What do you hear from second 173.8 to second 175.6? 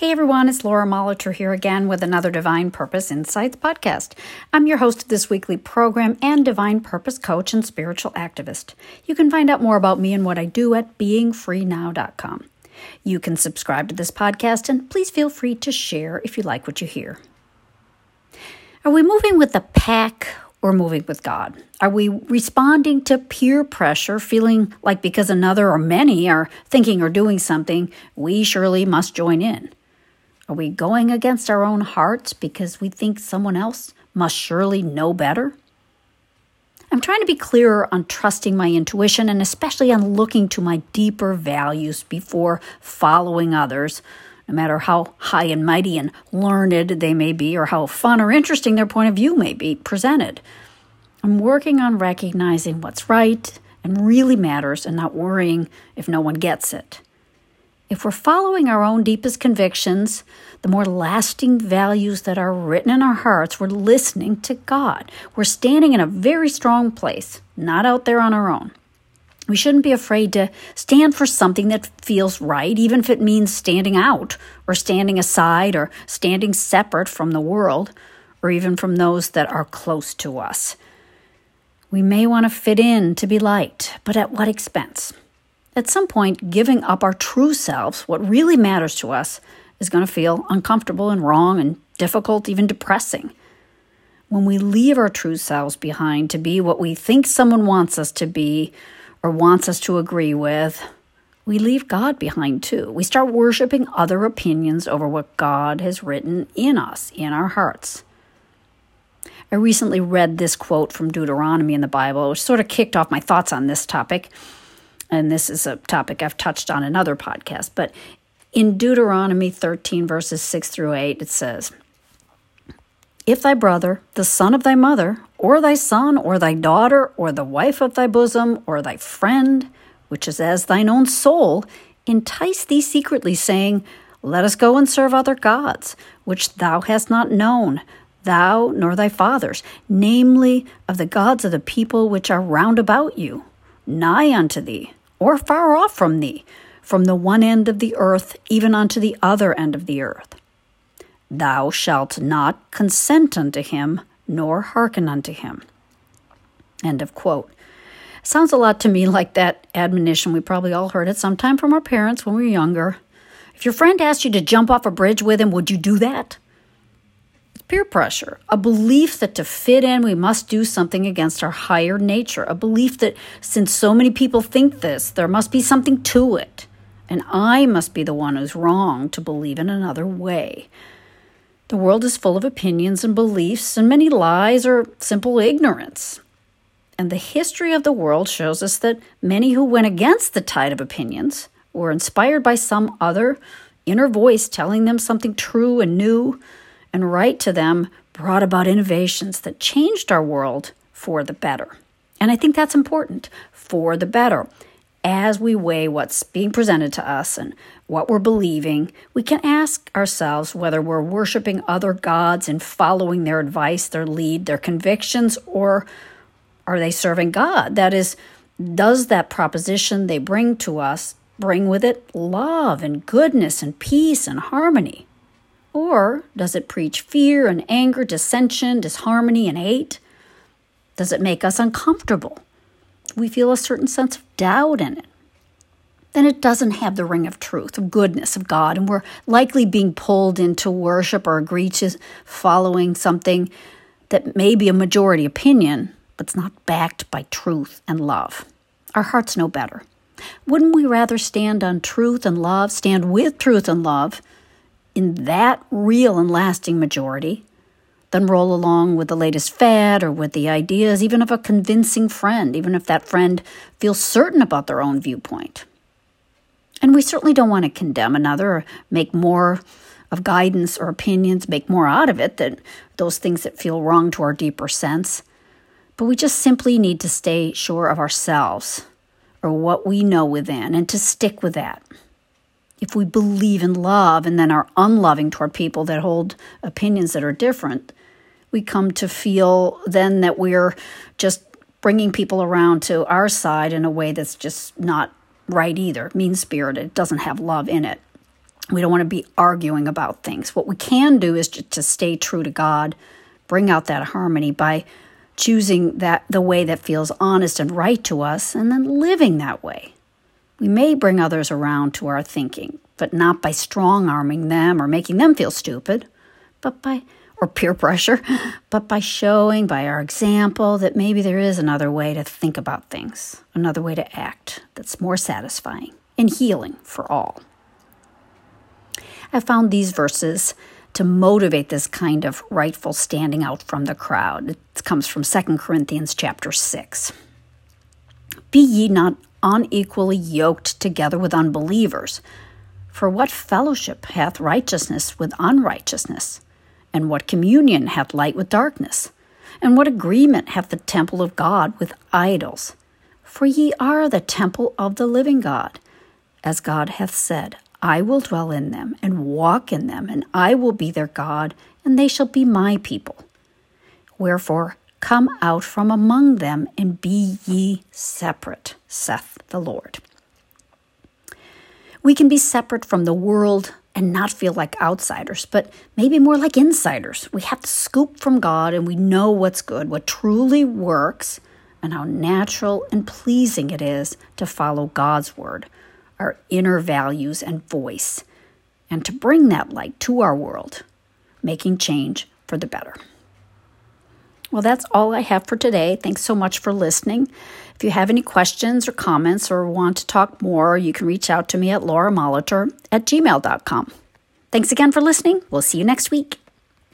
many people think this, there must